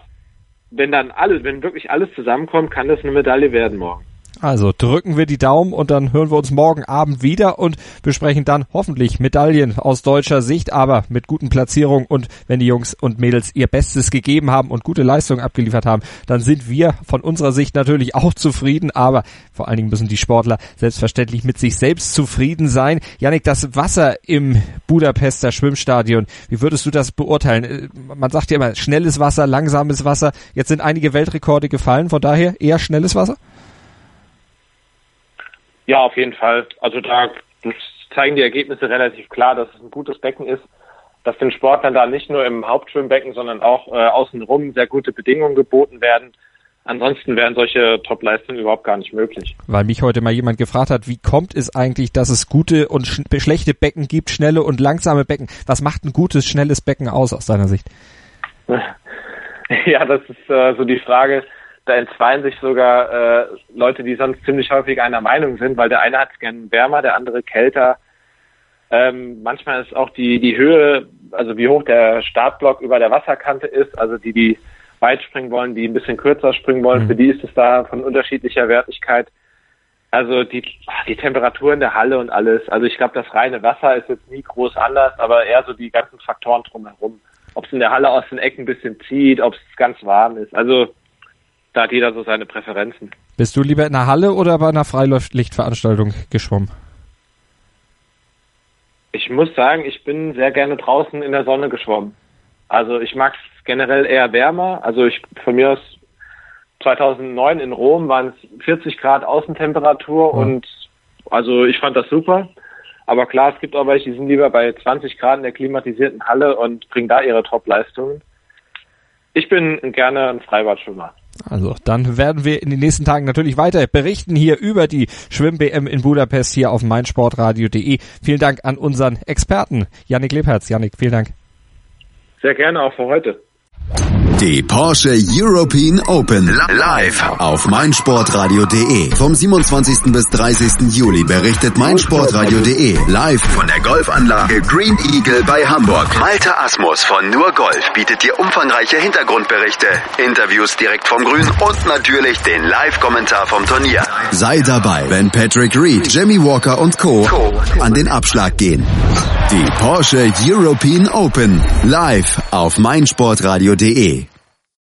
wenn 0.72 0.91
dann 0.91 1.12
alles, 1.12 1.43
wenn 1.43 1.62
wirklich 1.62 1.91
alles 1.91 2.12
zusammenkommt, 2.15 2.72
kann 2.72 2.88
das 2.88 3.01
eine 3.03 3.12
Medaille 3.12 3.51
werden 3.51 3.77
morgen. 3.77 4.05
Also 4.43 4.73
drücken 4.77 5.15
wir 5.15 5.25
die 5.25 5.38
Daumen 5.38 5.71
und 5.71 5.89
dann 5.89 6.12
hören 6.12 6.29
wir 6.29 6.35
uns 6.35 6.51
morgen 6.51 6.83
Abend 6.83 7.23
wieder 7.23 7.59
und 7.59 7.77
besprechen 8.01 8.43
dann 8.43 8.65
hoffentlich 8.73 9.21
Medaillen 9.21 9.77
aus 9.77 10.01
deutscher 10.01 10.41
Sicht, 10.41 10.73
aber 10.73 11.05
mit 11.07 11.27
guten 11.27 11.47
Platzierungen 11.47 12.05
und 12.05 12.27
wenn 12.47 12.59
die 12.59 12.65
Jungs 12.65 12.93
und 12.93 13.19
Mädels 13.19 13.51
ihr 13.53 13.67
Bestes 13.67 14.12
gegeben 14.12 14.51
haben 14.51 14.69
und 14.69 14.83
gute 14.83 15.01
Leistungen 15.01 15.39
abgeliefert 15.39 15.85
haben, 15.85 16.01
dann 16.25 16.41
sind 16.41 16.67
wir 16.69 16.95
von 17.07 17.21
unserer 17.21 17.53
Sicht 17.53 17.73
natürlich 17.75 18.15
auch 18.15 18.33
zufrieden, 18.33 18.91
aber 18.91 19.23
vor 19.53 19.69
allen 19.69 19.77
Dingen 19.77 19.89
müssen 19.89 20.09
die 20.09 20.17
Sportler 20.17 20.57
selbstverständlich 20.75 21.45
mit 21.45 21.57
sich 21.57 21.77
selbst 21.77 22.13
zufrieden 22.13 22.67
sein. 22.67 23.00
Janik, 23.19 23.45
das 23.45 23.77
Wasser 23.77 24.27
im 24.27 24.62
Budapester 24.88 25.53
Schwimmstadion, 25.53 26.27
wie 26.50 26.59
würdest 26.59 26.85
du 26.85 26.91
das 26.91 27.13
beurteilen? 27.13 27.63
Äh, 27.63 27.88
man 28.13 28.29
sagt 28.29 28.51
ja 28.51 28.57
immer 28.57 28.75
schnelles 28.75 29.21
Wasser, 29.21 29.47
langsames 29.47 30.03
Wasser. 30.03 30.33
Jetzt 30.53 30.67
sind 30.67 30.81
einige 30.81 31.13
Weltrekorde 31.13 31.69
gefallen, 31.69 32.09
von 32.09 32.19
daher 32.19 32.59
eher 32.59 32.77
schnelles 32.77 33.15
Wasser? 33.15 33.38
Ja, 35.86 36.00
auf 36.00 36.16
jeden 36.18 36.34
Fall. 36.34 36.68
Also 36.80 37.02
da 37.02 37.30
zeigen 38.13 38.36
die 38.36 38.42
Ergebnisse 38.42 38.90
relativ 38.90 39.30
klar, 39.30 39.56
dass 39.56 39.68
es 39.75 39.82
ein 39.82 39.92
gutes 39.92 40.20
Becken 40.20 40.48
ist, 40.48 40.63
dass 41.24 41.38
den 41.38 41.52
Sportlern 41.52 41.94
da 41.94 42.06
nicht 42.06 42.30
nur 42.30 42.46
im 42.46 42.68
Hauptschwimmbecken, 42.68 43.34
sondern 43.34 43.62
auch 43.62 43.88
äh, 43.88 44.08
außenrum 44.08 44.74
sehr 44.74 44.88
gute 44.88 45.12
Bedingungen 45.12 45.56
geboten 45.56 46.02
werden. 46.02 46.34
Ansonsten 46.86 47.38
wären 47.38 47.56
solche 47.56 48.02
Top-Leistungen 48.04 48.60
überhaupt 48.60 48.84
gar 48.84 48.98
nicht 48.98 49.13
möglich. 49.13 49.56
Weil 49.68 49.86
mich 49.86 50.02
heute 50.02 50.20
mal 50.20 50.34
jemand 50.34 50.58
gefragt 50.58 50.90
hat, 50.90 51.08
wie 51.08 51.18
kommt 51.18 51.56
es 51.56 51.74
eigentlich, 51.74 52.12
dass 52.12 52.30
es 52.30 52.50
gute 52.50 52.90
und 52.90 53.08
sch 53.08 53.22
schlechte 53.38 53.74
Becken 53.74 54.10
gibt, 54.10 54.30
schnelle 54.30 54.63
und 54.63 54.82
langsame 54.82 55.24
Becken? 55.24 55.48
Was 55.66 55.82
macht 55.82 56.04
ein 56.04 56.12
gutes, 56.12 56.46
schnelles 56.46 56.82
Becken 56.82 57.08
aus 57.08 57.34
aus 57.34 57.46
deiner 57.46 57.68
Sicht? 57.68 57.88
Ja, 59.86 60.06
das 60.06 60.22
ist 60.28 60.50
äh, 60.50 60.75
so 60.75 60.84
die 60.84 61.00
Frage 61.00 61.44
da 61.86 61.96
entzweien 61.96 62.44
sich 62.44 62.56
sogar 62.60 63.12
äh, 63.12 63.46
Leute, 63.75 64.04
die 64.04 64.16
sonst 64.16 64.44
ziemlich 64.46 64.72
häufig 64.72 65.02
einer 65.02 65.22
Meinung 65.22 65.58
sind, 65.58 65.75
weil 65.75 65.90
der 65.90 66.02
eine 66.02 66.18
hat 66.18 66.30
es 66.34 66.40
gern 66.40 66.72
wärmer, 66.72 67.02
der 67.02 67.16
andere 67.16 67.44
kälter. 67.44 67.98
Ähm, 68.90 69.44
manchmal 69.44 69.82
ist 69.82 69.96
auch 69.96 70.12
die, 70.12 70.40
die 70.40 70.56
Höhe, 70.56 71.08
also 71.32 71.58
wie 71.58 71.68
hoch 71.68 71.84
der 71.84 72.22
Startblock 72.22 72.82
über 72.82 73.00
der 73.00 73.12
Wasserkante 73.12 73.68
ist, 73.68 73.98
also 74.00 74.18
die, 74.18 74.34
die 74.34 74.58
weit 75.00 75.22
springen 75.24 75.52
wollen, 75.52 75.75
die 75.75 75.86
ein 75.86 75.94
bisschen 75.94 76.16
kürzer 76.16 76.54
springen 76.54 76.84
wollen, 76.84 77.04
mhm. 77.04 77.08
für 77.08 77.16
die 77.16 77.30
ist 77.30 77.44
es 77.44 77.54
da 77.54 77.84
von 77.84 78.04
unterschiedlicher 78.04 78.70
Wertigkeit. 78.70 79.28
Also 80.12 80.44
die, 80.44 80.63
die 81.08 81.16
Temperatur 81.16 81.74
in 81.74 81.80
der 81.80 81.96
Halle 81.96 82.20
und 82.20 82.30
alles. 82.30 82.70
Also 82.70 82.86
ich 82.86 82.98
glaube, 82.98 83.16
das 83.16 83.34
reine 83.34 83.63
Wasser 83.63 83.96
ist 83.96 84.08
jetzt 84.10 84.30
nie 84.30 84.44
groß 84.44 84.78
anders, 84.78 85.18
aber 85.18 85.44
eher 85.44 85.63
so 85.63 85.74
die 85.74 85.90
ganzen 85.90 86.20
Faktoren 86.20 86.62
drumherum. 86.63 87.20
Ob 87.56 87.66
es 87.66 87.74
in 87.74 87.80
der 87.80 87.90
Halle 87.90 88.10
aus 88.10 88.24
den 88.30 88.38
Ecken 88.38 88.62
ein 88.62 88.66
bisschen 88.66 89.00
zieht, 89.10 89.42
ob 89.42 89.56
es 89.56 89.75
ganz 89.75 89.98
warm 90.04 90.38
ist. 90.38 90.54
Also 90.56 90.94
da 91.74 91.84
hat 91.84 91.92
jeder 91.92 92.13
so 92.13 92.24
seine 92.24 92.46
Präferenzen. 92.46 93.12
Bist 93.36 93.56
du 93.56 93.63
lieber 93.63 93.86
in 93.86 93.94
der 93.94 94.08
Halle 94.08 94.34
oder 94.34 94.58
bei 94.60 94.70
einer 94.70 94.86
Freilichtveranstaltung 94.86 96.13
geschwommen? 96.30 96.70
Ich 99.12 99.30
muss 99.30 99.53
sagen, 99.56 99.84
ich 99.86 100.03
bin 100.03 100.34
sehr 100.36 100.51
gerne 100.51 100.77
draußen 100.77 101.22
in 101.22 101.32
der 101.32 101.44
Sonne 101.44 101.70
geschwommen. 101.70 102.15
Also 102.68 103.00
ich 103.00 103.15
mag 103.15 103.34
es 103.34 103.63
generell 103.65 104.06
eher 104.06 104.32
wärmer. 104.32 104.82
Also 104.84 105.06
ich 105.06 105.22
von 105.44 105.56
mir 105.56 105.72
aus 105.72 105.80
2009 106.82 107.60
in 107.60 107.72
Rom 107.72 108.08
waren 108.08 108.34
es 108.34 108.63
40 108.65 108.98
Grad 108.98 109.24
Außentemperatur 109.24 110.34
ja. 110.34 110.39
und 110.39 110.67
also 111.30 111.65
ich 111.65 111.80
fand 111.80 111.95
das 111.95 112.10
super. 112.10 112.50
Aber 113.06 113.26
klar, 113.26 113.54
es 113.54 113.60
gibt 113.60 113.76
auch 113.76 113.86
welche, 113.88 114.12
die 114.12 114.17
sind 114.17 114.28
lieber 114.28 114.50
bei 114.50 114.71
20 114.71 115.17
Grad 115.17 115.38
in 115.38 115.43
der 115.43 115.52
klimatisierten 115.52 116.24
Halle 116.24 116.56
und 116.56 116.88
bringen 116.89 117.08
da 117.08 117.21
ihre 117.21 117.43
Top-Leistungen. 117.43 118.21
Ich 119.34 119.50
bin 119.50 119.80
gerne 119.91 120.30
ein 120.30 120.39
Freibadschwimmer. 120.39 121.13
Also 121.50 121.76
dann 121.84 122.17
werden 122.17 122.46
wir 122.46 122.62
in 122.62 122.69
den 122.69 122.80
nächsten 122.80 123.06
Tagen 123.06 123.26
natürlich 123.26 123.58
weiter 123.58 123.86
berichten 123.88 124.36
hier 124.36 124.60
über 124.60 124.88
die 124.88 125.08
Schwimm-BM 125.30 125.88
in 125.88 126.02
Budapest 126.02 126.54
hier 126.54 126.72
auf 126.72 126.84
meinsportradio.de. 126.84 127.98
Vielen 128.24 128.39
Dank 128.39 128.60
an 128.63 128.78
unseren 128.78 129.17
Experten, 129.26 129.88
Yannick 130.06 130.32
Lebherz. 130.32 130.69
Yannick, 130.69 130.93
vielen 130.98 131.12
Dank. 131.12 131.30
Sehr 132.41 132.56
gerne 132.56 132.82
auch 132.82 132.93
für 132.93 133.06
heute. 133.06 133.41
Die 134.43 134.62
Porsche 134.62 135.17
European 135.39 136.01
Open 136.01 136.47
live 136.47 137.23
auf 137.38 137.65
meinsportradio.de. 137.65 139.15
Vom 139.15 139.34
27. 139.34 140.12
bis 140.12 140.25
30. 140.25 140.91
Juli 140.91 141.23
berichtet 141.23 141.77
meinsportradio.de 141.77 142.97
live 143.08 143.41
von 143.41 143.65
der 143.67 143.79
Golfanlage 143.79 144.60
Green 144.63 144.97
Eagle 145.13 145.43
bei 145.47 145.65
Hamburg. 145.65 146.19
Malte 146.19 146.60
Asmus 146.60 147.06
von 147.06 147.29
Nur 147.29 147.53
Golf 147.53 147.93
bietet 147.93 148.21
dir 148.21 148.38
umfangreiche 148.38 148.97
Hintergrundberichte, 148.97 149.88
Interviews 150.17 150.75
direkt 150.75 151.08
vom 151.08 151.23
Grün 151.23 151.47
und 151.47 151.86
natürlich 151.88 152.38
den 152.39 152.65
Live-Kommentar 152.65 153.47
vom 153.47 153.65
Turnier. 153.65 154.03
Sei 154.32 154.60
dabei, 154.60 155.06
wenn 155.08 155.32
Patrick 155.32 155.73
Reed, 155.77 156.13
Jimmy 156.13 156.43
Walker 156.43 156.79
und 156.79 156.97
Co. 156.97 157.25
an 157.79 157.93
den 157.93 158.10
Abschlag 158.10 158.58
gehen. 158.58 158.86
Die 159.51 159.71
Porsche 159.79 160.34
European 160.45 161.08
Open 161.08 161.63
live 161.84 162.41
auf 162.51 162.77
meinsportradio.de. 162.77 164.33